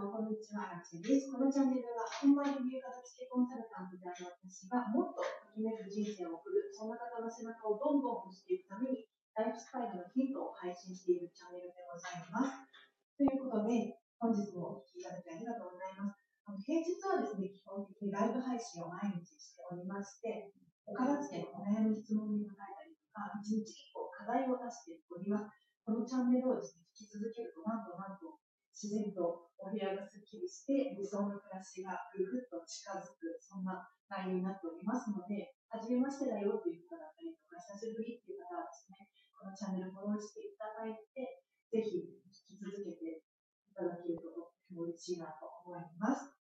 [0.00, 1.28] もこんにちは、アラチです。
[1.28, 9.04] このチャンネルは、本番理由片付けコンサルタントである私が、もっとときめく人生を送る、そんな方の背中をどんどん押していくために、
[9.36, 12.64] ライフスタイルのヒントを配信しているチャンネルでございます。
[13.12, 16.16] ということで、本日もお聞きいただきありがとうございます。
[16.48, 20.48] あの平日はですね、基本的にライブ配信を毎日しておりまして、
[20.88, 25.52] お片付けのお悩み質問に答えたりとか、1日1個課題を出しております。
[25.84, 28.39] このチャンネルをですね、引き続けると、なんとなんと、
[28.80, 39.04] 自然とお部屋がすっきりして理想の暮らしがぐぐっと近づく、そんな内容になっておりますので、初めましてだよっていう方だったりとか、久しぶりっていう方はですね、
[39.36, 46.32] このチャンネルフォローしていただいて、ぜひ引き続けていただけるととっても嬉しいなと思います。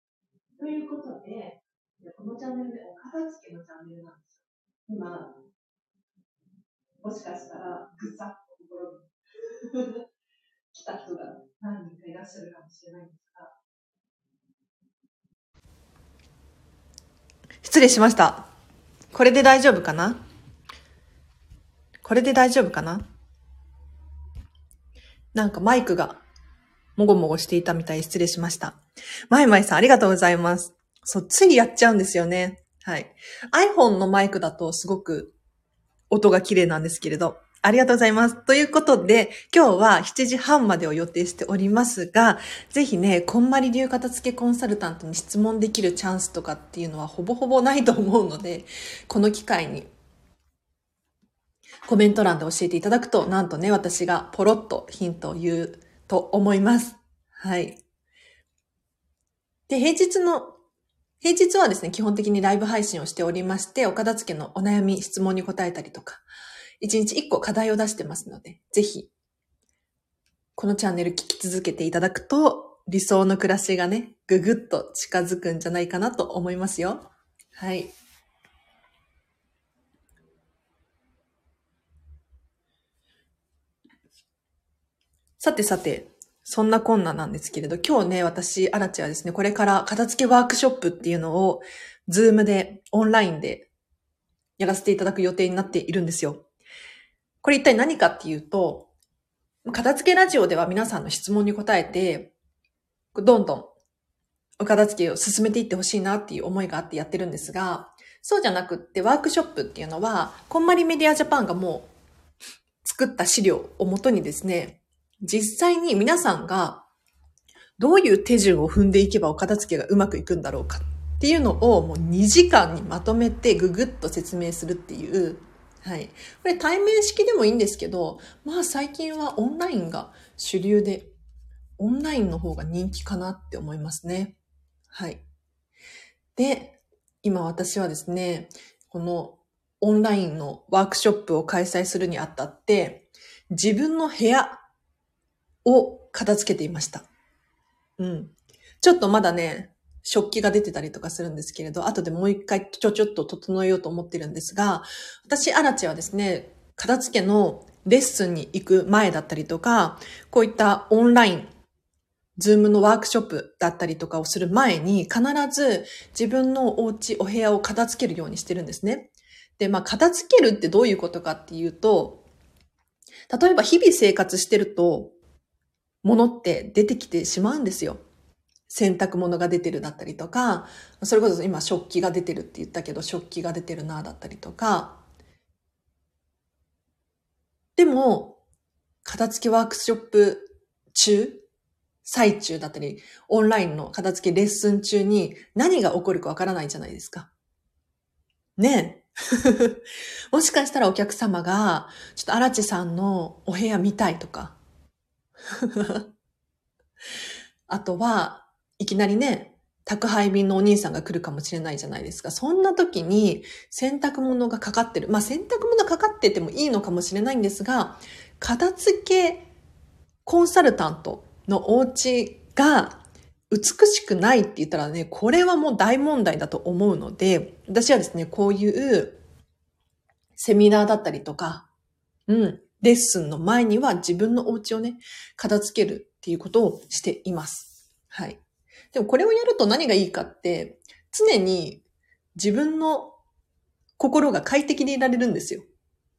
[0.54, 1.66] ということで、
[2.14, 4.46] このチャンネルでお片付けのチャンネルなんですよ。
[4.94, 5.34] 今、
[7.02, 8.54] もしかしたらぐさっと
[9.66, 10.06] 心に
[10.72, 11.24] 来た人が
[11.60, 13.50] 何人かいらっしゃるかもしれないんですが。
[17.78, 18.44] 失礼しました。
[19.12, 20.16] これで大丈夫かな？
[22.02, 23.06] これで大丈夫かな？
[25.32, 26.16] なんかマイクが
[26.96, 28.74] もごもごしていたみたい失礼しました。
[29.28, 30.74] まいまいさんありがとうございます。
[31.04, 32.64] そう、ついやっちゃうんですよね。
[32.82, 33.14] はい。
[33.52, 35.32] iPhone のマイクだとすごく
[36.10, 38.36] 音が綺麗なんですけれど、ありがとうございます。
[38.46, 42.38] ということで、今日は7時半までを予定しておりますが、
[42.70, 48.64] ぜひね、こんまり流片付けコンサルタントに質問できるチャンスとかっていうのはほぼほぼないと思うので、
[49.08, 49.86] この機会に
[51.86, 56.96] コメント欄で教えていただくと、なんとね、私がポロッとヒントを言うと思います。
[57.30, 57.78] はい。
[59.68, 60.58] で、平日の
[61.20, 66.20] 平日はですね、基本的にライブ配信をしておりまして、お片付けのお悩み、質問に答えたりとか、
[66.80, 69.08] 1日1個課題を出してますので、ぜひ、
[70.54, 77.10] このチャンネル聞き続けていただくと、理想の暮らしがね、ぐぐっと近づくんじゃないかなと思いますよ。
[77.52, 77.90] はい。
[85.38, 86.08] さてさて、
[86.42, 91.60] そんなこんななんですけれど、今日ね、私、アラチはですね、これから片付けワークショップっていうのを、
[92.08, 93.70] ズームで、オンラインで
[94.56, 96.47] やらせていただく予定になっているんですよ。
[97.40, 98.88] これ一体何かっていうと、
[99.72, 102.32] 片付けラジオでは皆さんの質問に答えて、
[103.14, 103.64] どんどん
[104.60, 107.90] お片付けを進めていってほしいなっていう思いがあってやってるんですが、
[108.22, 111.88] そうじゃなくってワークショップっていうのは、こんまりメディアジャパンがも
[112.40, 112.44] う
[112.84, 114.80] 作った資料をもとにですね、
[115.22, 116.84] 実際に皆さんが
[117.78, 125.38] どういう手順を踏んでいけばお片付けがうまくいくんだろうかっていうのをもう2時間にまとめてぐぐっと説明するっていう
[125.88, 126.08] はい。
[126.08, 126.12] こ
[126.44, 131.06] れ対面式でもいいんですけど、まあ最近はオンラインが主流で、
[131.78, 134.36] オンラインの方が人気かなって思いますね。
[134.88, 135.18] はい。
[136.36, 136.82] で、
[137.22, 138.50] 今私はですね、
[138.90, 139.38] この
[139.80, 143.08] オンラインのワークショップを開催するにあたって、
[143.48, 144.58] 自分の部屋
[145.64, 147.04] を片付けていました。
[147.96, 148.30] うん。
[148.82, 149.74] ちょっとまだね、
[150.10, 154.82] 食器が出てたりとかするんですけれど、後でもう一回ちょちょっと整えようと思ってるんですが、
[155.26, 159.98] 私、アラチはですね、片付けのレッスンに行く前だったりとか、
[160.30, 161.48] こういったオンライン、
[162.38, 165.20] ズームのワークショップだったりとかをする前に、必
[165.50, 165.84] ず
[166.18, 169.10] 自分のお家、お部屋を片付けるようにしてるんですね。
[169.58, 172.24] で、まあ、片付けるってどういうことかっていうと、
[173.40, 175.10] 例えば日々生活してると、
[176.02, 177.98] 物って出てきてしまうんですよ。
[178.78, 180.68] 洗濯物が出てるだったりとか、
[181.02, 185.00] それこそ今食器が出てるって言ったけど、食器が出てるなだったりとか、
[187.74, 188.38] でも、
[189.02, 190.38] 片付けワークショップ
[190.94, 191.32] 中、
[192.04, 197.30] 最中だったり、オンラインの片付けレッスン中に何が起こるかわからないじゃないですか。
[198.56, 199.82] ねえ。
[200.30, 204.56] もしかしたらお客様が、ちょっと荒地さんのお部屋見たいとか。
[207.66, 208.47] あとは、
[208.78, 209.54] いきなりね、
[209.84, 212.30] 宅配便のお兄さんが来るかもしれないじゃないですか。
[212.30, 215.08] そんな時に洗濯物がかかってる。
[215.08, 217.96] まあ洗濯物かかっててもいいのかもしれないんですが、
[218.38, 219.46] 片付け
[220.24, 223.00] コンサルタントのお家が
[223.50, 229.14] 美しくないって言ったらね、これはもう大問題だと思うので、私はですね、こういう
[230.36, 231.66] セミナーだったりとか、
[232.26, 234.98] うん、レッスンの前には自分のお家をね、
[235.36, 237.90] 片付けるっていうことをしています。
[238.08, 238.38] はい。
[238.92, 240.78] でもこれをやると何がいいかって、
[241.12, 241.82] 常に
[242.36, 243.12] 自分の
[243.96, 245.62] 心が快適でいられるんですよ。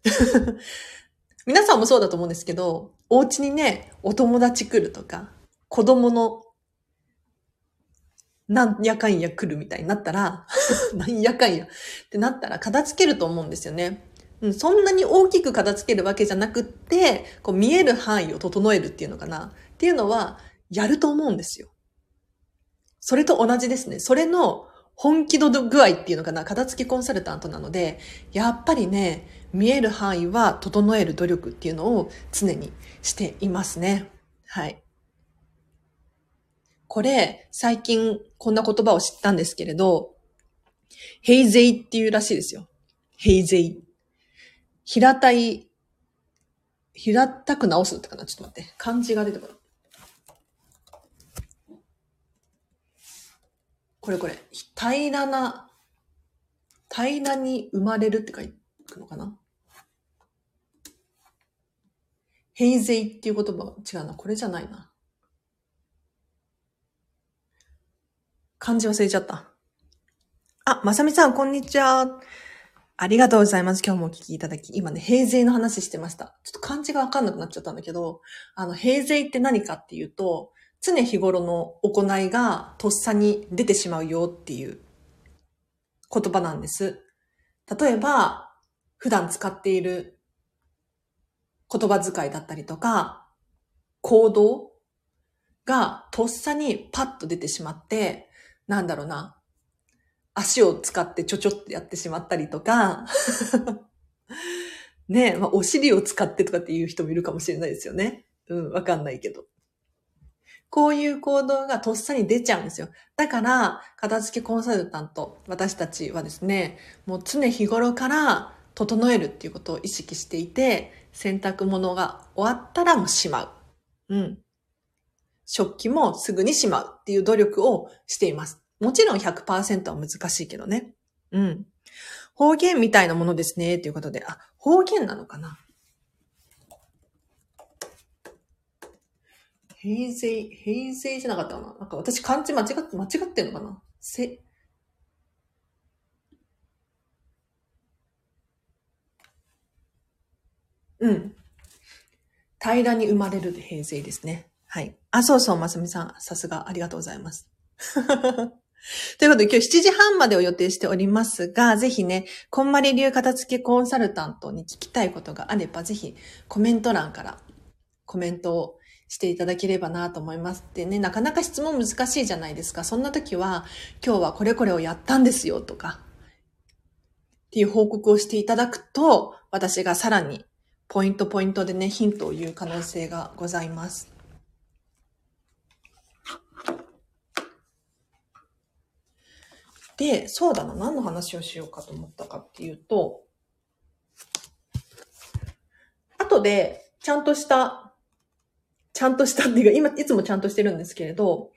[1.45, 5.31] 皆さんもそうだと思うんですけど、お家にね、お友達来るとか、
[5.67, 6.43] 子供の
[8.49, 10.45] なんやかんや来るみたいになったら、
[10.95, 11.67] なんやかんやっ
[12.09, 14.03] てなったら片付けると思うんですよね。
[14.41, 19.53] うん、そんなに大きく片付けるわけじゃなくって、こう見える範囲を整えるっていうのかな。
[19.73, 20.39] っていうのは、
[20.69, 21.69] やると思うんですよ。
[23.09, 23.99] それと同じですね。
[23.99, 26.45] それの本気度具合っていうのかな。
[26.45, 27.97] 片付けコンサルタントなので、
[28.31, 32.71] やっぱりね、見える範囲は整える努力っていうのを常に
[33.01, 34.11] していますね。
[34.45, 34.83] はい。
[36.85, 40.13] これ、最近こんな言葉を知ったんですけれど、
[41.23, 42.67] ヘイゼイっていうらしいですよ。
[43.17, 43.83] ヘイゼイ。
[44.85, 45.67] 平たい、
[46.93, 48.71] 平たく直すってかなちょっと待って。
[48.77, 49.58] 漢字が出てこない。
[54.09, 54.39] これこれ。
[54.75, 55.69] 平らな、
[56.91, 59.37] 平らに生まれるって書くのかな？
[62.53, 64.15] ヘイゼイっていう言葉違うな。
[64.15, 64.91] これじゃないな。
[68.57, 69.51] 漢字忘れちゃった。
[70.65, 72.19] あ、まさみさん、こんにちは。
[72.97, 73.83] ありがとうございます。
[73.85, 74.75] 今日もお聞きいただき。
[74.75, 76.39] 今ね、平税の話してました。
[76.43, 78.21] ちょっと漢字がわかんなくなっちゃったんだけど、
[78.55, 80.51] あの、平税って何かっていうと、
[80.81, 84.79] 常日頃の行いがとっさに出てしまうよっていう
[86.11, 87.03] 言葉なんです。
[87.79, 88.51] 例えば、
[88.97, 90.19] 普段使っている
[91.71, 93.27] 言葉遣いだったりとか、
[94.01, 94.71] 行動
[95.65, 98.29] がとっさにパッと出てしまって、
[98.67, 99.37] なんだろうな、
[100.33, 103.05] 足を使ってちょちょってやってしまったりとか、
[105.07, 108.27] ねえ、まあ、お尻を使ってとかっていう人もいるかもしれないですよね。
[108.47, 109.45] うん、わかんないけど。
[110.69, 112.89] こういう行動がとっさに出ちゃうんですよ。
[113.17, 123.55] だから、片付けコンサルタント、私たちはですね、もう常日頃から整えるっていうことを意識していて、洗濯物が終わったらもうしま
[124.09, 124.15] う。
[124.15, 124.37] うん。
[125.45, 128.61] 食器もすぐにしまうっていう努力をしています。
[128.79, 130.93] もちろん100%は難しいけどね。
[131.31, 131.65] うん。
[132.35, 133.79] 方言みたいなものですね。
[133.79, 134.23] ということで。
[134.25, 135.57] あ、方言なのかな？
[139.81, 141.75] 平成、平成じゃなかったかな？
[141.79, 143.81] なんか私漢字間違って、間違ってんのかな？
[144.01, 144.41] せ、
[150.99, 151.35] うん。
[152.61, 154.47] 平らに生まれる平成ですね。
[154.67, 154.97] はい。
[155.11, 156.13] あ、そうそう、まさみさん。
[156.19, 157.49] さすが、ありがとうございます。
[159.17, 166.17] ということで、今日7時半までを予定しておりますが、ぜひね、こんまり流片付けコンサルタントに聞きたいことがあれば、ぜひ
[166.49, 167.39] コメント欄から
[168.05, 168.78] コメントを
[169.09, 170.63] していただければなと思います。
[170.73, 172.83] でね、なかなか質問難しいじゃないですか。
[172.83, 173.65] そんな時は、
[174.05, 175.99] 今日はこれこれをやったんですよとか、
[177.47, 180.45] っていう報告をしていただくと、私がさらに
[180.87, 184.11] ポイントポイントでね、ヒントを言う可能性がございます。
[189.97, 193.23] で、そうだな、何の話をしようかと思ったかっていうと、
[196.19, 197.88] 後で、ちゃんとした、
[198.99, 201.51] ちゃんとしたっていうか、今、いつもちゃんとしてるんですけれど、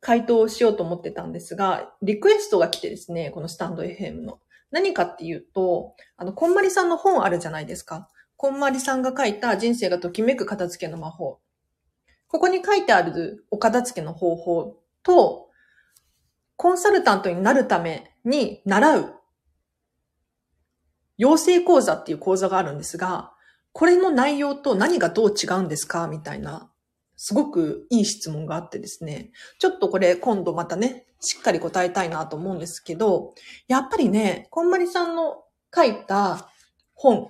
[0.00, 4.40] 回答しようと思ってたんですが、リクエストが来てですね、このスタンド FM の。
[4.72, 8.10] 何かっていうと、あの、こんまりさんの本あるじゃないですか。
[8.36, 11.38] こんまりさんが書いた人生がときめく片付けの魔法。
[12.26, 15.50] ここに書いてあるお片付けの方法と、
[16.56, 19.14] コンサルタントになるために習う
[21.16, 23.35] 養成講座っていう講座があるんですが、
[23.78, 26.08] これの内容と何がどう違うんですか？
[26.08, 26.70] みたいな、
[27.14, 33.34] すごくいい質問があってですね、ちょっとこれ今度またね、しっかり答えたいなと思うんですけど、
[33.68, 36.48] やっぱりね、こんまりさんの書いた
[36.94, 37.28] 本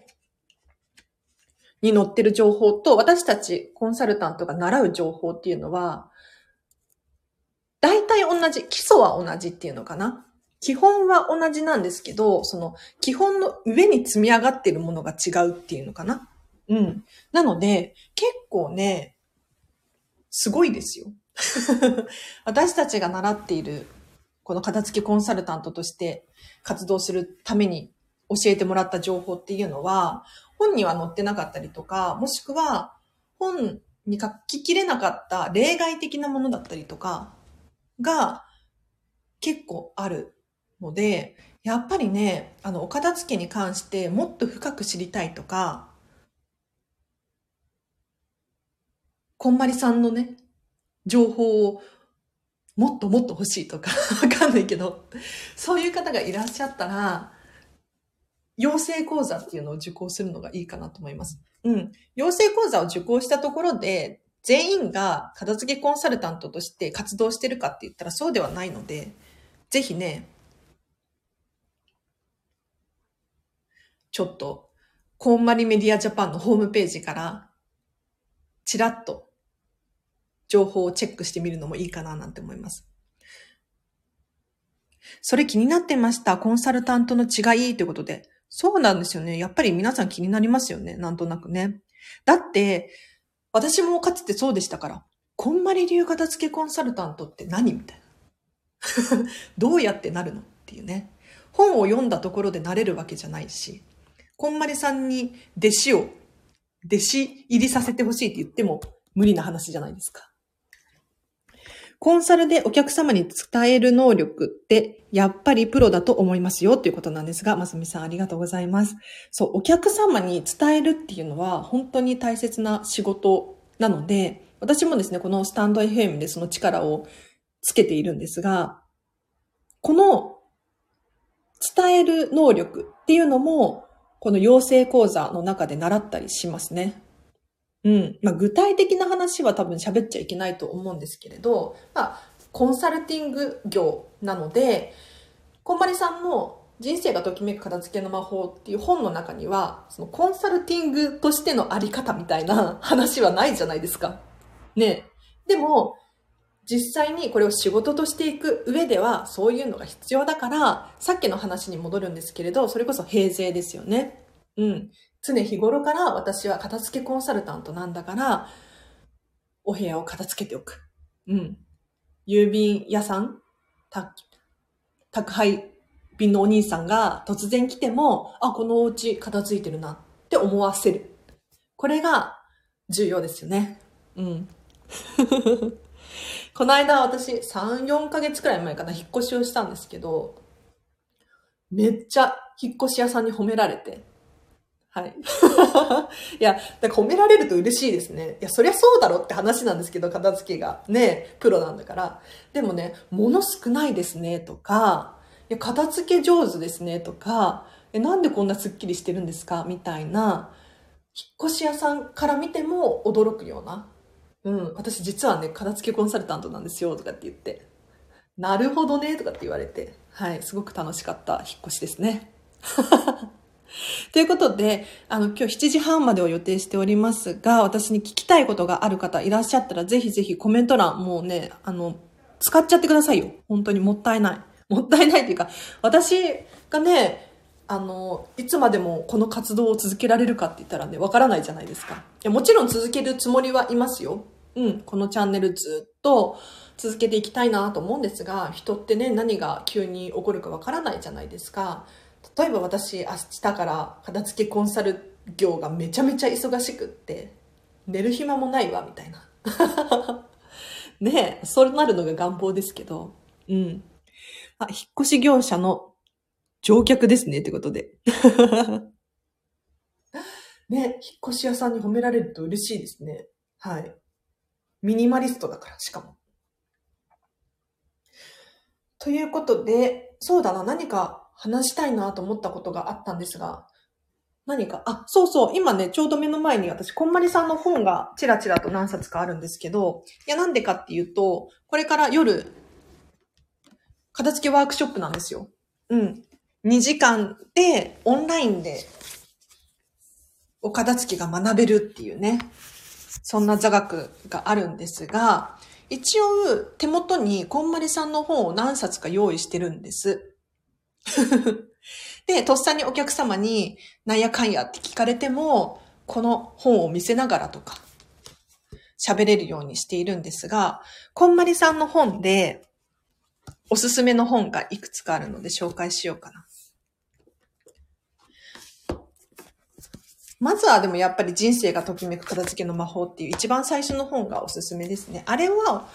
[1.83, 6.13] に載ってる情報と私たちコンサルタントが習う情報っていうのは、
[7.81, 10.25] 大体同じ、基礎は同じっていうのかな？
[10.61, 16.29] 基本は同じなんですけど、その基本の上に積み上がってるものが違うっていうのかな？
[16.69, 17.05] うん。
[17.33, 19.17] なので、結構ね、
[20.31, 21.07] すごいですよ。
[22.45, 23.87] 私たちが習っている、
[24.43, 26.27] この片付けコンサルタントとして
[26.63, 27.93] 活動するために
[28.29, 30.25] 教えてもらった情報っていうのは、
[30.59, 32.97] 本には載ってなかったりとか、もしくは
[33.39, 37.35] 本に書ききれなかった例外的なものだったりとか
[38.01, 38.45] が
[39.41, 40.35] 結構ある
[40.81, 45.89] ので、やっぱりね、あの、お片付けに関してもっと深く知りたいとか、
[49.39, 50.37] こんまりさんのね、
[51.05, 51.83] 情報を
[52.77, 53.91] もっともっと欲しいとか、
[54.23, 55.09] わかんないけど、
[55.57, 57.33] そういう方がいらっしゃったら、
[58.57, 61.39] 養成講座っていうのを受講するのがいいかなと思います。
[61.65, 61.93] うん。
[62.15, 69.13] 養成講座を受講したところで、全員が片付けコンサルタントとして活動してるかって言ったらそうではないので、
[69.71, 70.29] ぜひね、
[74.13, 74.71] ちょっと、
[75.19, 77.51] こんまりメディアジャパンのホームページから、
[78.67, 79.31] ちらっと
[80.49, 82.87] 情報をチェックしてみるのもいいかななんて思います。
[85.23, 86.37] それ気になってました。
[86.37, 88.29] コンサルタントの違いということで。
[88.49, 89.39] そうなんですよね。
[89.39, 90.97] やっぱり皆さん気になりますよね。
[90.97, 91.81] なんとなくね。
[92.25, 92.91] だって、
[93.53, 95.05] 私もかつてそうでしたから。
[95.37, 99.31] こんまり流片付けコンサルタントって何みたいな。
[99.59, 101.11] どうやってなるのっていうね。
[101.53, 103.83] 本を読んだところでなれるわけじゃないし。
[104.37, 106.11] こんまりさんに弟子を、
[106.87, 108.81] 弟子入りさせてほしいって言っても
[109.15, 110.31] 無理な話じゃないですか。
[111.99, 118.97] コンサルでお客様に伝える能力ってやっぱりプロだと思いますよっていうことなんですが、ますみさんありがとうございます。
[119.31, 127.07] そう、お客様に伝えるっていうのは本当に大切な仕事なので、私もですね、このスタンド FM でその力を
[127.63, 128.83] つけているんですが、
[129.81, 130.37] この
[131.75, 133.86] 伝える能力っていうのも、
[134.21, 137.03] この養成講座の中で習ったりしますね。
[137.85, 138.19] うん。
[138.23, 142.21] まあ、具体的な話は多分喋っちゃいけないと思うんですけれど、まあ、
[142.53, 144.93] コンサルティング業なので、
[145.63, 154.21] こんまりさんの人生がときめく片付けの魔法っていう本の中には、そのコンサルティングとしてのあり方みたいな話はないじゃないですか。
[154.75, 155.05] ね。
[155.47, 155.97] でも、
[156.69, 164.25] 実際にこれを仕事としていく上ではそういうのが必要だから、さっきの話に戻るんですけれど、それこそ平税ですよね。
[164.57, 164.91] うん。
[165.23, 168.49] 常日頃から私は片付けコンサルタントなんだから、
[169.65, 170.83] お部屋を片付けておく。
[171.29, 171.57] うん。
[172.27, 173.41] 郵便屋さん、
[175.13, 175.71] 宅配
[176.19, 181.11] 便のお兄さんが突然来ても、あ、このお家片付いてるなって思わせる。
[181.77, 182.41] これが
[182.89, 183.81] 重要ですよね。
[184.17, 184.49] うん。
[186.57, 190.43] この間私3、4ヶ月くらい前かな、引っ越しをしたんですけど、
[191.71, 194.03] めっちゃ引っ越し屋さんに褒められて、
[194.89, 195.15] はい。
[196.41, 198.39] いや、だから褒められると嬉しいですね。
[198.41, 200.83] いや、そりゃそうだろって話なんですけど、片付けが。
[200.89, 202.23] ね、プロなんだから。
[202.55, 205.19] でもね、物少ないですね、とか、
[205.51, 210.55] いや、片付け上手ですね、とか、え、なんでこんなスッキリしてるんですかみたいな、
[211.15, 213.91] 引っ越し屋さんから見ても驚くような。
[214.47, 217.67] うん、私実はね、片付けコンサルタントなんですよ、とかって言って。
[218.39, 219.95] なるほどね、とかって言われて。
[220.13, 222.33] はい、すごく楽しかった引っ越しですね。
[224.13, 231.97] ということで、あの、今日7時半までを予定しておりますが、私に聞きたいことがある方いらっしゃったら、ぜひぜひコメント欄、もうね、あの、
[232.39, 233.33] 使っちゃってくださいよ。
[233.49, 234.41] 本当にもったいない。
[234.69, 235.49] もったいないっていうか、
[235.83, 236.15] 私
[236.71, 237.33] がね、
[237.67, 241.97] あの、いつまでもこの活動を続けられるかって言ったらね、わからないじゃないですか。
[241.97, 244.23] いや、もちろん続けるつもりはいますよ。
[244.57, 246.39] うん、このチャンネルずっと
[246.79, 251.87] 続けていきたいなと思うんですが、人ってね、何が急に起こるかわからないじゃないですか。
[252.37, 257.33] 例えば私明日から片付けコンサル業がめちゃめちゃ忙しくって
[257.87, 259.29] 寝る暇もないわみたいな。
[261.01, 263.15] ねえそうなるのが願望ですけど。
[263.49, 263.85] うん。
[264.59, 265.93] あ引っ越し業者の
[266.63, 267.91] 乗客ですねってことで。
[270.69, 270.93] ね引っ
[271.29, 273.29] 越し屋さんに褒められると嬉しいですね。
[273.59, 273.95] はい。
[274.83, 276.17] ミニマリストだからしかも
[278.99, 283.67] ということでそうだな何か話したいなと思ったことがあったんですが、
[284.47, 292.53] 何か、あ、そうそう、今ね、ちょうど目の前に私、こんまりさんの本がちらちらと何冊かあるんですけど、いや、なんでかっていうと、これから夜、
[294.13, 295.51] 片付けワークショップなんですよ。
[295.91, 296.23] うん。
[296.65, 298.87] 2時間で、オンラインで、
[300.63, 302.39] お片付けが学べるっていうね、
[303.23, 305.59] そんな座学があるんですが、
[305.89, 310.35] 一応、手元にこんまりさんの本を何冊か用意してるんです。
[312.27, 317.79] で、とっさにお客様に、なんやかんやって聞かれても、この本を見せながらとか、
[318.99, 320.83] 喋れるようにしているんですが、
[321.15, 322.63] こんまりさんの本で、
[323.71, 326.46] おすすめの本がいくつかあるので紹介しようかな。
[330.39, 335.23] まずはでもやっぱり人生がときめく片付けの魔法っていう一番最初の本がおすすめですね。
[335.27, 335.89] あれは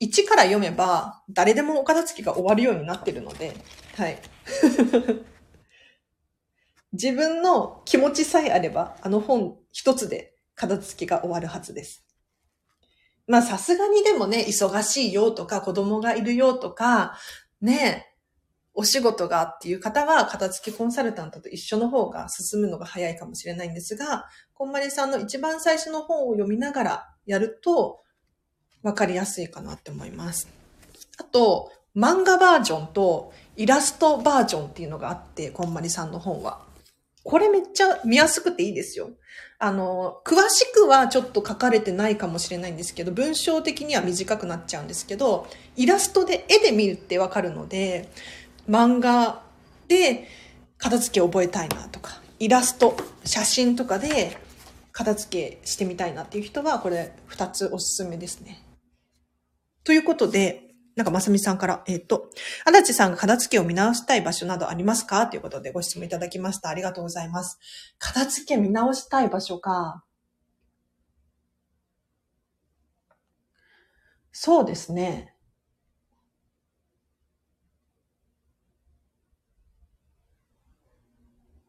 [0.00, 3.56] 1から読めば誰でもお片付けが終わるようになってるので、
[3.96, 4.18] はい。
[6.92, 12.04] 自分の気持ちさえあれば、あの本一つで片付けが終わるはずです。
[13.26, 17.18] まあさすがにでもね、忙しいよとか、子供がいるよとか、
[17.60, 18.07] ね、
[18.78, 27.98] お仕事がっていう方は、片付けコンサルタントと一緒の方が進むのが早いかもしれないんですが、こんまりさんの一番最初の本を読みながらやると
[28.84, 30.46] わかりやすいかなって思います。
[31.18, 36.64] あと、漫画バージョンとイラストバージョンっていうのがあって、こんまりさんの本は。
[37.24, 39.10] これめっちゃ見やすくていいですよ。
[39.58, 48.08] あの、詳しくはちょっと書かれてないかもしれないんですけど、文章的には短くなっちゃうんですけど、イラストで絵で見るってわかるので、
[48.68, 49.42] 漫画
[49.88, 50.28] で
[50.76, 54.36] 片付け覚えたいなとか、イラスト、写真とかで
[54.92, 58.62] 片付けしてみたいなっていう人は、これ2つおすすめですね。
[59.84, 60.64] ということで、
[60.96, 62.28] なんか、まさみさんから、えっ、と、
[62.66, 65.28] 足立さんが片付けを見直したい場所などありますか？
[65.28, 66.68] ということでご質問いただきました。
[66.68, 67.58] ありがとうございます。
[67.98, 70.04] 片付け見直したい場所か。
[74.32, 75.34] そうですね。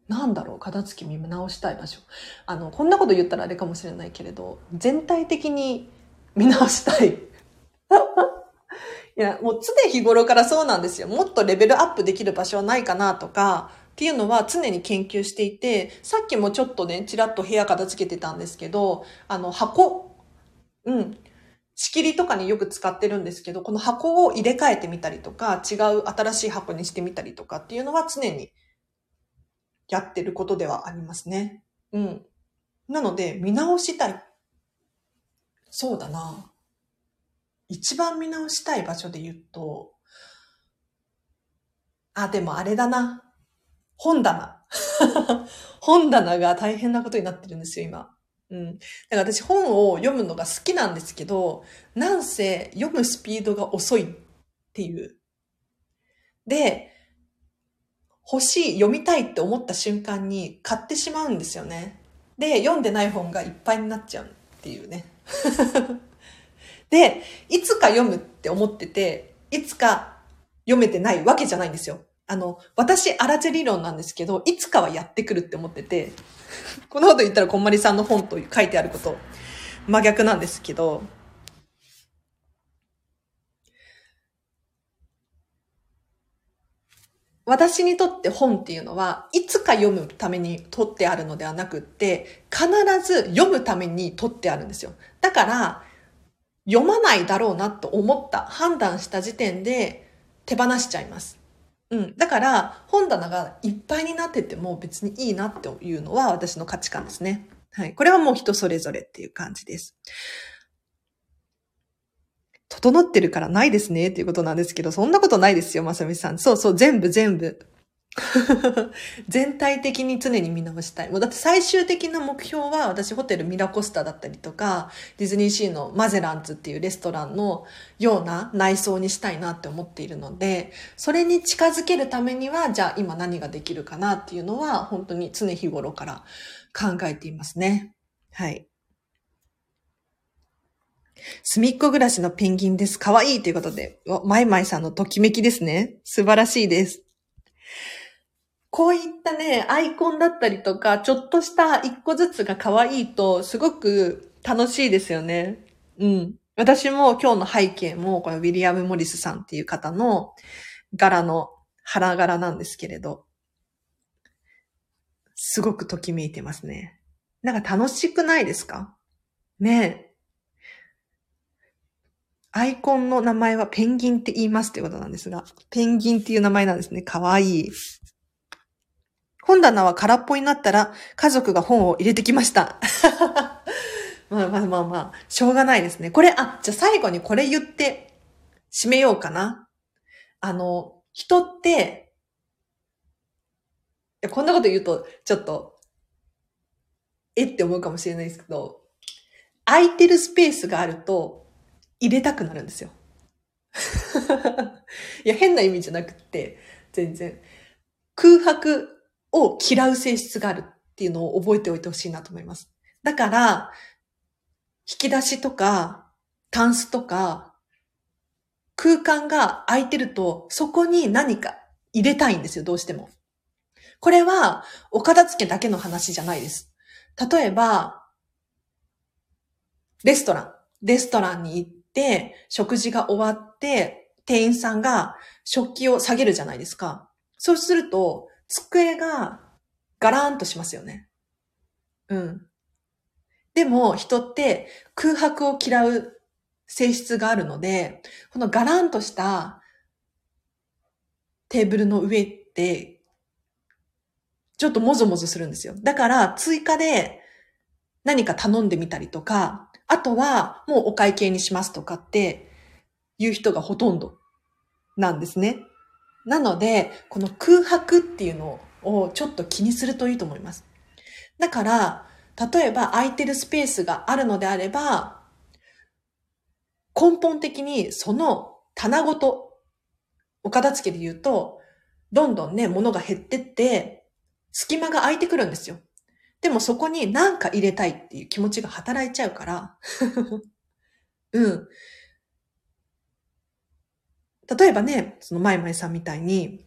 [0.10, 2.00] なんだろう、片付け見直したい場所。
[2.48, 5.88] あの、こんなこと言ったらあれかもしれないけれど、全体的に
[6.36, 7.14] 見直したい。
[9.16, 11.08] いや、もう常日頃からそうなんですよ。
[11.08, 20.16] もっとレベルアップできる場所はないかなとか、っていうのは常に研究していて、さっきもちょっとね、ちらっと部屋片付けてたんですけど、あの、箱、
[20.86, 21.18] うん、
[21.76, 28.52] 仕切りとかによく使ってるんですけど、この箱を入れ替えてみたりとか、違う新しい箱にしてみたりとかっていうのは常に
[29.90, 31.64] やってることではありますね。
[31.92, 32.26] うん。
[32.88, 34.24] なので、見直したい。
[35.70, 36.52] そうだな。
[37.68, 39.94] 一番見直したい場所で言うと、
[42.14, 43.24] あ、でもあれだな。
[43.96, 44.66] 本棚。
[45.82, 48.16] 本棚が大変なことになってるんですよ、今。
[48.50, 48.80] うん。
[48.80, 48.86] だ
[49.18, 51.64] から私本を読むのが好きなんですけど、
[51.96, 54.16] なんせ読むスピードが遅いっ
[54.74, 55.18] ていう。
[56.48, 56.92] で、
[58.32, 62.00] 欲しい、読みたいって思った瞬間に買ってしまうんですよね。
[62.38, 64.28] で、読んでない本がいっぱいになっちゃうっ
[64.62, 65.06] ていうね。
[66.92, 70.18] で、いつか読むって思ってて、いつか
[70.66, 72.02] 読めてないわけじゃないんですよ。
[72.28, 76.12] あの、私、アラチェ理論なんですけど、いつかはやってくるって思ってて、
[76.88, 79.18] このこと言ったらこんまりさんの本と書いてあること、
[79.88, 81.02] 真逆なんですけど、
[87.50, 92.68] 私にとって本っていうのは、いつか読むために取ってあるのではなくって、必
[93.04, 94.94] ず読むために取ってあるんですよ。
[95.20, 95.84] だから、
[96.68, 100.08] 読まないだろうなと思った、判断した時点で
[100.46, 101.40] 手放しちゃいます。
[101.90, 102.18] うん。
[102.18, 107.48] だから、本棚がいっぱいになってても別にいいなっていうのは私の価値観ですね。
[107.72, 107.96] はい。
[107.96, 109.96] これはもう人それぞれっていう感じです。
[112.70, 116.40] 整ってるからないですねっていうことなんですけど、そんなことないですよ、まさみさん。
[116.40, 117.60] そうそう、全部全部。
[119.28, 121.10] 全体的に常に見直したい。
[121.10, 127.66] もうだって最終的な目標は私ホテルミラコスタだったりとか、ディズニーシーのマゼランツっていうレストランの
[127.98, 136.24] ような内装にしたいなって思っているので、それに近づけるためには、じゃあ今何ができるかなっていうのは本当に常日頃から
[136.74, 137.94] 考えていますね。
[138.32, 138.69] はい。
[141.44, 143.00] すみっこ暮らしのペンギンです。
[143.00, 145.98] かわいいということで、マイマイさんのときめきですね。
[146.04, 147.02] 素晴らしいです。
[148.70, 155.66] こういったね、アイコンだったりとか、ちょっとした一個ずつが可愛いと、すごく楽しいですよね。
[155.98, 156.36] うん。
[156.56, 160.36] 私も今日の背景も、このウィリアム・モリスさんっていう方の
[160.96, 161.50] 柄の
[161.84, 163.26] 花柄なんですけれど、
[165.36, 167.00] すごくときめいてますね。
[167.42, 168.96] なんか楽しくないですか？
[169.60, 170.09] ねえ。
[172.52, 177.02] アイコンの名前はペンギンって言いますってことなんですが、ペンギンっていう名前なんですね。
[177.02, 177.72] かわいい。
[179.44, 182.80] 本棚は空っぽになったら家族が本を入れてきました。
[184.30, 186.12] まあまあまあまあ、しょうがないですね。
[186.12, 188.20] これ、あ、じゃあ最後にこれ言って
[188.72, 189.68] 締めようかな。
[190.40, 192.14] あの、人って、
[194.32, 195.80] こんなこと言うとちょっと、
[197.36, 198.82] えって思うかもしれないですけど、
[199.66, 201.49] 空いてるスペースがあると
[202.00, 202.92] 入れたくなるんですよ。
[205.24, 206.58] いや、変な意味じゃなくって、
[206.92, 207.42] 全然。
[208.16, 208.90] 空白
[209.32, 212.72] を嫌う性質があるっていうのを覚えておいてほしいなと思います。
[213.04, 213.72] だから、
[214.90, 216.12] 引き出しとか、
[216.52, 217.56] タンスとか、
[218.76, 221.56] 空間が空いてると、そこに何か
[221.94, 223.10] 入れたいんですよ、どうしても。
[224.00, 226.74] これは、お片付けだけの話じゃないです。
[227.32, 228.08] 例えば、
[230.04, 230.54] レストラン。
[230.82, 231.72] レストランに行っ、
[232.50, 237.10] 食事が終わって、店員さんが食器を下げるじゃないですか。
[237.38, 239.42] そうすると、机が
[240.00, 241.08] ガラーンとしますよね。
[242.10, 242.46] うん。
[243.54, 246.22] でも人って空白を嫌う
[246.68, 249.62] 性質があるので、このガランとした
[251.50, 253.02] テーブルの上って、
[254.58, 255.74] ちょっともぞもぞするんですよ。
[255.82, 257.22] だから追加で
[258.04, 262.50] 何か頼んでみたりとか、あとはもうお会計にしますとかって
[263.18, 264.18] いう人がほとんど
[264.96, 265.58] なんですね。
[266.26, 270.64] なので、この空白っていうのをちょっと気にするといいと思います。
[271.40, 272.08] だから、
[272.54, 275.22] 例えば空いてるスペースがあるのであれば、
[276.96, 279.58] 根本的にその棚ごと、
[280.44, 281.60] お片付けで言うと、
[282.12, 284.06] どんどんね、物が減ってって、
[284.52, 285.80] 隙間が空いてくるんですよ。
[286.42, 289.78] でもそこに何か入れたいっていう気持ちが働いちゃうから、
[291.34, 291.68] うん。
[294.58, 296.66] 例えばね、そのマイマイさんみたいに、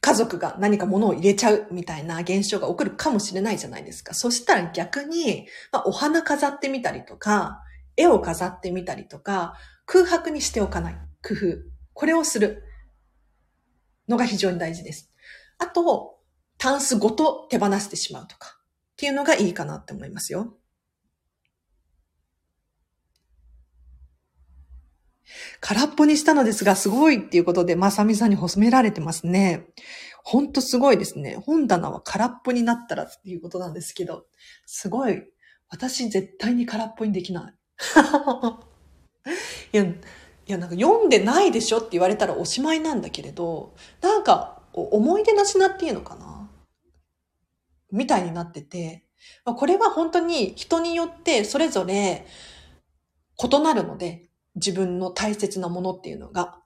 [0.00, 4.14] 家族が何か物を入れちゃうみたいな現象が起こるかもしれないじゃないですか。
[4.14, 7.62] そしたら逆に、まあ、お花飾ってみたりとか、
[7.96, 11.38] 絵を飾ってみたりとか、空白にしておかない工夫。
[11.92, 12.62] これをする
[14.08, 15.12] のが非常に大事です。
[15.58, 16.18] あと、
[16.58, 18.58] タンスごと手放してしまうとか、
[18.92, 20.56] っていうのがいいかなって思いますよ。
[25.60, 29.66] 空っぽにしたのですが、すごいっていうことで、まさみさんに褒められてますね。
[30.22, 31.36] ほんとすごいですね。
[31.36, 34.26] 本棚は空っぽになったらっていうことなんですけど、
[34.66, 35.22] すごい。
[35.68, 37.54] 私絶対に空っぽにできない。
[39.72, 39.94] いや、い
[40.46, 46.50] や、なんか読んでないでしょって言われたらおしまいなんだけれど、なんか思い出の品っていうのかな？
[47.90, 49.04] みたいになってて、
[49.44, 52.26] まあこれは本当に人によってそれぞれ
[53.42, 56.60] 異なるので、自分の大切なものっていうのが。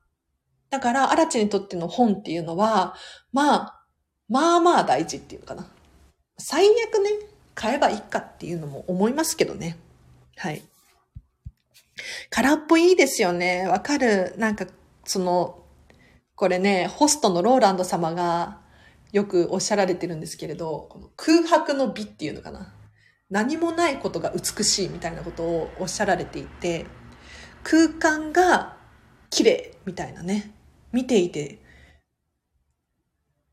[0.70, 2.94] だから、アラチにとっての本っていうのは、
[3.32, 3.84] まあ、
[4.28, 5.66] まあまあ大事っていうのかな。
[6.38, 7.10] 最悪ね、
[7.56, 9.76] 買えばいいかっていうのも思いますけどね。
[10.36, 10.62] はい。
[12.30, 13.66] 空っぽいいですよね。
[13.66, 14.34] わかる。
[14.38, 14.68] なんか、
[15.04, 15.59] その、
[16.40, 18.62] これね、ホストのローランド様が
[19.12, 22.74] よくおっしゃられてるんですけれど、この空白の美っていうのかな。
[23.28, 26.86] 何もないことが美しいみたいなことをおっしゃられていて、
[27.62, 28.78] 空間が
[29.28, 30.54] 綺麗みたいなね。
[30.92, 31.58] 見ていて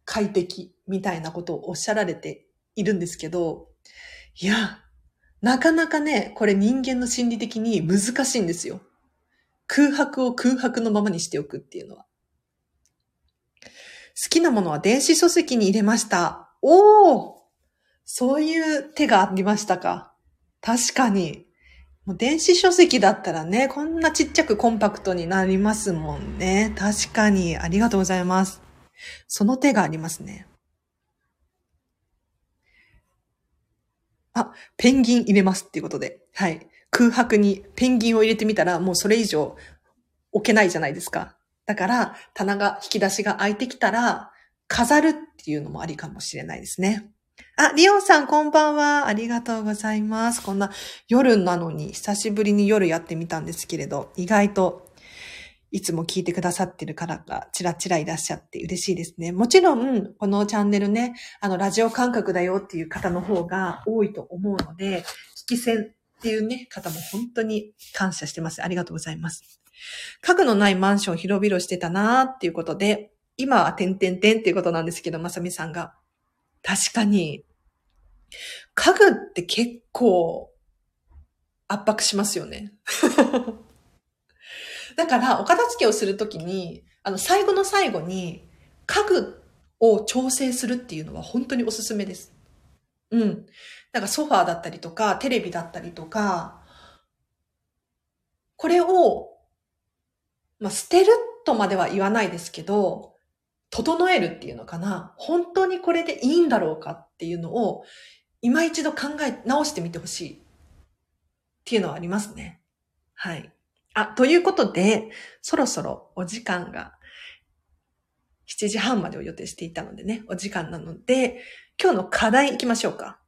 [0.06, 2.48] 快適みたいなことをおっしゃられて
[2.78, 3.68] いるんですけど、
[4.40, 4.80] いや、
[5.42, 8.80] なかなかね、これ人間の心理的に難しいんですよ。
[9.66, 12.08] 空白を空白のままにしておくっていうのは。
[14.20, 16.50] 好きなものは電子書籍に入れました。
[16.64, 17.44] おお
[18.04, 20.14] そういう手がありましたか。
[20.60, 21.46] 確かに。
[22.06, 26.74] もう電子書籍だったらね、こんなちっちゃくコンパクトになりますもんね。
[26.76, 27.58] 確かに。
[27.58, 28.62] ありがとうございます。
[29.28, 30.48] その手がありますね。
[34.34, 36.22] あ、ペンギン入れますっていうことで。
[36.34, 36.68] はい。
[36.90, 39.56] 空白にペンギンを入れてみたら、もうそれ以上
[40.32, 41.37] 置けないじゃないですか。
[41.68, 44.32] だから、棚が、引き出しが開いてきたら、
[44.68, 47.12] 飾るっていうのもありかもしれないですね。
[47.58, 49.08] あ、リオンさんこんばんは。
[49.08, 50.42] ありがとうございます。
[50.42, 50.72] こんな
[51.10, 54.88] 夜なのに久しぶりに夜やってみたんですけれど、意外と
[55.72, 59.34] いつも聞いてくださってる方がちらちらいらっしゃって嬉しいですね。
[59.34, 65.04] もちろん、このチャンネルね、あの、ラジオ感覚だよっていう方の方が多いと思うので、
[65.50, 68.64] 聞き戦っていうね、方も本当に感謝してます。
[68.64, 69.62] ありがとうございます。
[70.22, 75.94] 家具のないマンション広々してたなーっていうことで、今は点々点っていうことなんですけど、まさみさんが。
[76.64, 77.46] 確かに、
[78.74, 80.52] 家具って結構
[81.68, 82.74] 圧迫しますよね。
[84.96, 88.50] だから、お片付けをするときに、あの、最後の最後に
[88.86, 89.44] 家具
[89.80, 92.34] を調整するっていうのは本当におすすめです。
[93.12, 93.46] うん。
[93.94, 96.64] なんかソファーだったりとか、テレビだったりとか、
[98.56, 99.37] これを、
[100.60, 101.12] まあ、捨てる
[101.46, 103.16] とまでは言わないですけど、
[103.70, 105.14] 整えるっていうのかな。
[105.18, 107.84] 本当にこれでいいんだろうかっていうのを、
[108.42, 110.38] 今一度考え直してみてほしいっ
[111.66, 112.62] ていうのはありますね。
[113.14, 113.52] はい。
[113.94, 115.10] あ、ということで、
[115.42, 116.94] そろそろお時間が
[118.48, 121.42] 7時半までを予定していたのでね、お時間なので、
[121.82, 123.20] 今日の課題行きましょうか。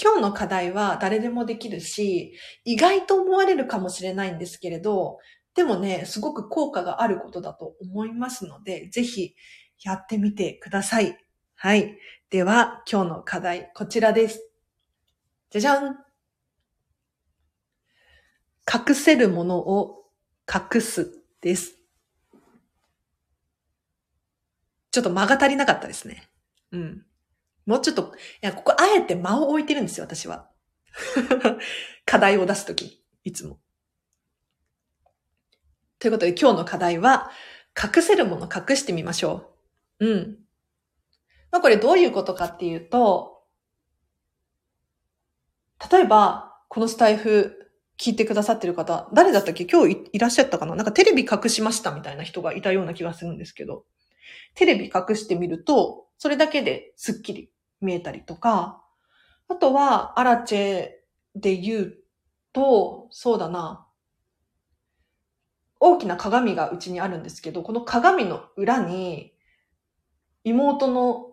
[0.00, 5.18] 今日の課題は誰でもできるし、意外と思われるかもしれないんですけれど、
[5.54, 9.34] でもね、すごく効果があることだと思いますので、ぜひ
[9.82, 11.18] やってみてください。
[11.56, 11.98] はい。
[12.30, 14.48] では、今日の課題、こちらです。
[15.50, 15.96] じゃじゃん
[18.72, 20.04] 隠せるものを
[20.48, 21.76] 隠すです。
[24.92, 26.28] ちょっと間が足りなかったですね。
[26.72, 27.04] うん。
[27.66, 30.48] もうちょっと、いや、ここあえて間を置いてるんですよ、私は。
[32.06, 33.60] 課題を出すとき、いつも。
[36.00, 37.30] ということで今日の課題は、
[37.76, 39.52] 隠せるもの隠してみましょ
[40.00, 40.06] う。
[40.06, 40.38] うん。
[41.52, 43.44] まあこれどういうことかっていうと、
[45.90, 47.54] 例えば、このスタイフ
[47.98, 49.66] 聞いてくださってる方、誰だったっけ？
[49.66, 50.74] 今日いらっしゃったかな？
[50.74, 53.84] なんかテレビ隠しましたみたいな人がいたような気がするんですけど、
[54.54, 57.50] テレビ隠してみると、それだけでスッキリ
[57.82, 58.82] 見えたりとか、
[59.48, 60.88] あとは、アラチェ
[61.34, 61.98] で言う
[62.52, 63.86] と、そうだな、
[65.80, 69.32] 大きな鏡がうちにあるんですけど、この鏡の裏に、
[70.44, 71.32] 妹の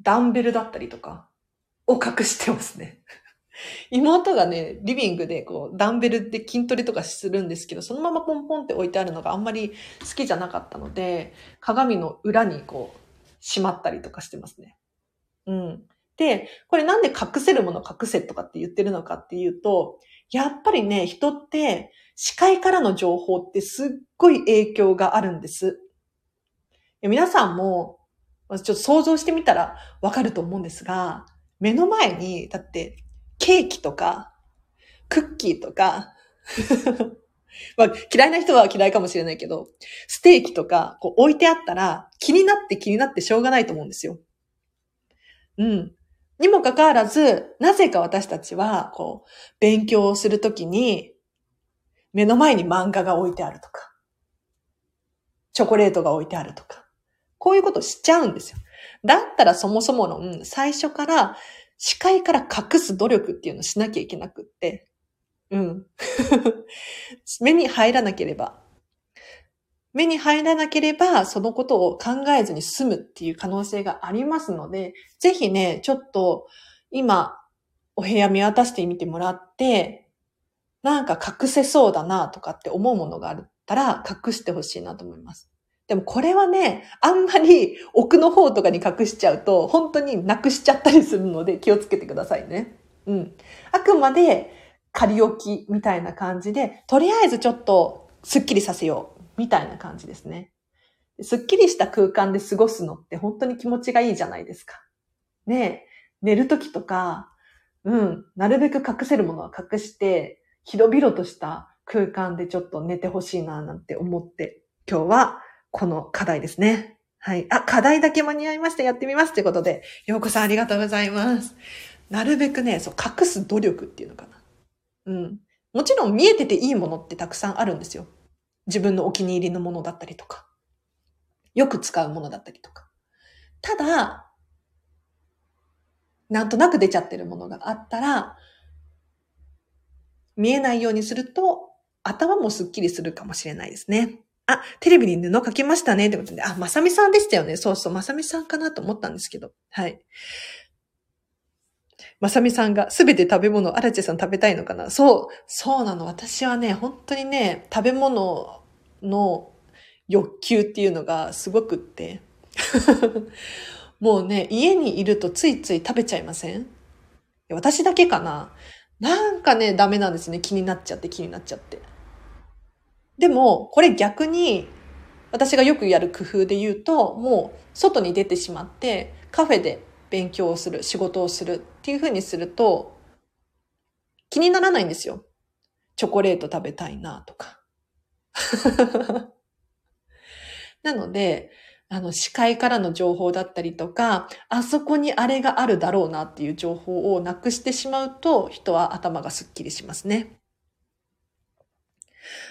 [0.00, 1.28] ダンベルだったりとか
[1.86, 3.02] を隠してますね。
[3.90, 12.98] 妹がね、リビングでこう、ダンベルで筋トレとかするんですけど、そのままポンポンって置いてあるのがあんまり好きじゃなかったので、鏡の裏にこう、
[13.40, 14.76] しまったりとかしてますね。
[15.46, 15.82] うん。
[16.16, 19.98] で、これなんで隠せるもの隠せとかって言ってるのかっていうと、
[20.30, 25.80] やっぱりね、人って視界からの情報ってすっごい影響があるんです。
[27.02, 27.98] 皆さんも、
[28.50, 31.26] ちょっと想像してみたらわかると思うんですが、
[31.58, 32.96] 目の前に、だって
[33.38, 34.32] ケーキとか、
[35.08, 36.12] クッキーとか、
[37.76, 39.68] まあ、嫌いな人は嫌いかもしれないけど、
[40.06, 44.18] ステーキとかこう置いてあったら気になって気になってしょうがないと思うんですよ。
[45.58, 45.94] うん。
[46.38, 51.11] にもかかわらず、なぜか私たちは、こう、勉強をするときに、
[52.12, 53.92] 目の前に漫画が置いてあるとか、
[55.52, 56.86] チョコレートが置いてあるとか、
[57.38, 58.58] こういうことしちゃうんですよ。
[59.04, 61.36] だったらそもそもの、うん、最初から
[61.78, 64.88] 視界から隠す努力っていうのをしなきゃいけなくって、
[65.50, 65.86] うん。
[67.40, 68.62] 目に入らなければ、
[69.92, 76.46] 目に入らなければ、そのことを考えずに済むっていう可能性がありますので、ぜひね、ちょっと
[76.90, 77.38] 今、
[77.94, 80.01] お部屋見渡してみてもらって、
[80.82, 85.50] なんか隠せそうだなとかって思うものがあったら隠してほしいなと思います。
[85.88, 92.78] でもこれはね、あんまり 奥の方とかに隠しちゃうと、本当になくしちゃったりするので気をつけてくださいね。
[93.06, 93.36] うん。
[93.72, 94.52] あくまで
[94.92, 100.52] 仮置きみたいな感じで、とりあえずちょっとスッキリさせようみたいな感じですね。
[101.20, 104.80] スッキリした空間で過ごすのって本当に気持ちがいいじゃないですか。
[105.46, 105.86] ね
[106.22, 107.32] 寝るときとか、
[107.84, 116.98] うん、なるべく隠せるものは隠して、広々とした空間でちょっと寝てほしいななんて思って、今日はこの課題ですね。
[117.18, 117.46] はい。
[117.50, 118.82] あ、課題だけ間に合いました。
[118.82, 119.32] やってみます。
[119.32, 121.54] ということで、ようこさんありがとうございます。
[122.10, 124.42] なるべくね、そう、隠す努力っていうのかな。
[125.06, 125.40] うん。
[125.72, 128.06] もちろん見えてていいものってたくさんあるんですよ。
[128.66, 130.46] 自分のお気に入りのものだったりとか。
[131.54, 132.88] よく使うものだったりとか。
[133.60, 134.30] ただ、
[136.28, 138.36] なんとなく出ちゃってるものがあったら、
[140.36, 141.70] 見えないようにすると、
[142.02, 144.20] 頭もスッキリするかもしれないですね。
[144.46, 147.56] あ、テレビに布書きましたねってことで、あ、まさみさんでしたよね。
[147.56, 149.52] そうそう、まさみさんかなと思ったんですけど。
[149.70, 150.00] はい。
[152.20, 154.90] まさみさんがすべて食べ物、アラチェさん食べたいのかな？
[154.90, 156.06] そう、そうなの。
[156.06, 158.62] 私はね、本当にね、食べ物
[159.02, 159.52] の
[160.08, 162.20] 欲求っていうのがすごくって。
[164.00, 166.66] もうね、家にいるとついつい食べちゃいません？
[167.50, 168.52] 私だけかな
[169.02, 170.38] なんかね、ダメなんですね。
[170.38, 171.82] 気になっちゃって気になっちゃって。
[173.18, 174.68] でも、これ逆に、
[175.32, 182.96] 私がよくやる工夫で言うと、もう外に出てしまって、カフェで勉強をする、仕事をするっていうふうにすると、
[184.30, 185.24] 気にならないんですよ。
[185.96, 187.60] チョコレート食べたいなとか。
[190.84, 191.50] なので、
[191.92, 200.38] あの、視界からの情報だったりとか、あそこにあれがあるだろうなっていう情報をなくしてしまうと、人は頭がスッキリしますね。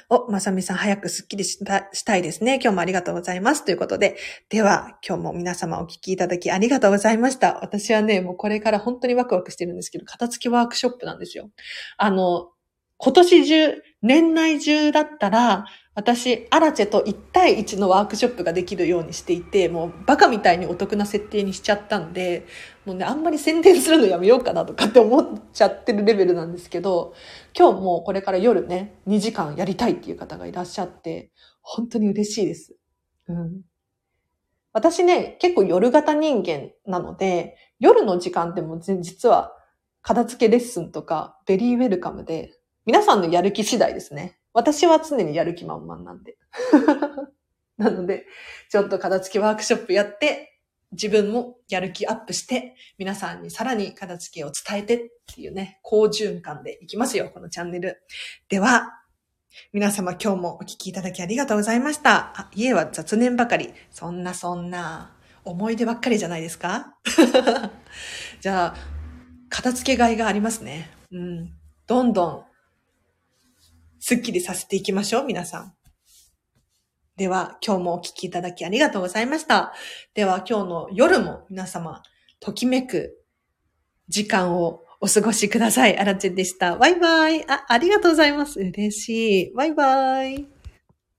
[0.09, 2.59] お、まさみさん早くスッキリしたしたいですね。
[2.61, 3.65] 今日もありがとうございます。
[3.65, 4.15] ということで、
[4.49, 7.63] では、今日も皆様お聞きいただきありがとうございました。
[7.63, 11.49] 私はね、もうこれから本当にワクワクしてるんですけど、片付きワークショップなんですよ。
[11.97, 12.51] あの、
[12.97, 22.47] 今年中、年内中だったら、私、アラチェと1対1のワークショップができるようにしていて、もうバカみたいにお得な設定にしちゃったんで、
[22.85, 27.13] もうね、あんまり宣伝するのやめようかなとかって思っちゃってるレベルなんですけど、
[27.57, 31.29] 今日もこれから夜ね、2時間やりたいっていう方がいらっしゃって、
[31.61, 32.73] 本当に嬉しいです。
[33.27, 33.61] うん。
[34.71, 39.51] 私ね、結構夜型人間なので、夜の時間でも実は
[40.01, 42.53] 片付けレッスンとかベリーウェルカムで、
[42.85, 44.37] 皆さんのやる気次第ですね。
[44.53, 46.37] 私は常にやる気満々なんで。
[47.77, 48.25] なので、
[48.69, 50.59] ちょっと片付けワークショップやって、
[50.91, 54.99] 自分もやる気アップして、皆さんにさらに片付けを伝えてっ
[55.33, 58.03] ていうね、好循環でいきますよ、このチャンネル。
[58.49, 58.97] では、
[59.73, 62.33] 皆様今日もお聞きいただきありがとうございました。
[62.39, 63.73] あ、家は雑念ばかり。
[63.89, 66.95] そんなそんな、思い出ばっかりじゃないですか？
[68.41, 68.75] じゃあ、
[69.49, 70.89] 片付けがいがありますね。
[71.11, 71.53] うん。
[71.87, 72.45] どんどん、
[74.01, 75.73] スッキリさせていきましょう、皆さん。
[77.17, 79.73] では、今日もお聴きいただきありがとうございました。
[80.15, 82.01] では、今日の夜も皆様、
[82.39, 83.23] ときめく
[84.07, 85.97] 時間をお過ごしください。
[85.99, 86.75] あらちんでした。
[86.77, 87.45] バイバイ。
[87.47, 88.59] あ、ありがとうございます。
[88.59, 89.53] 嬉しい。
[89.53, 90.60] バイバイ。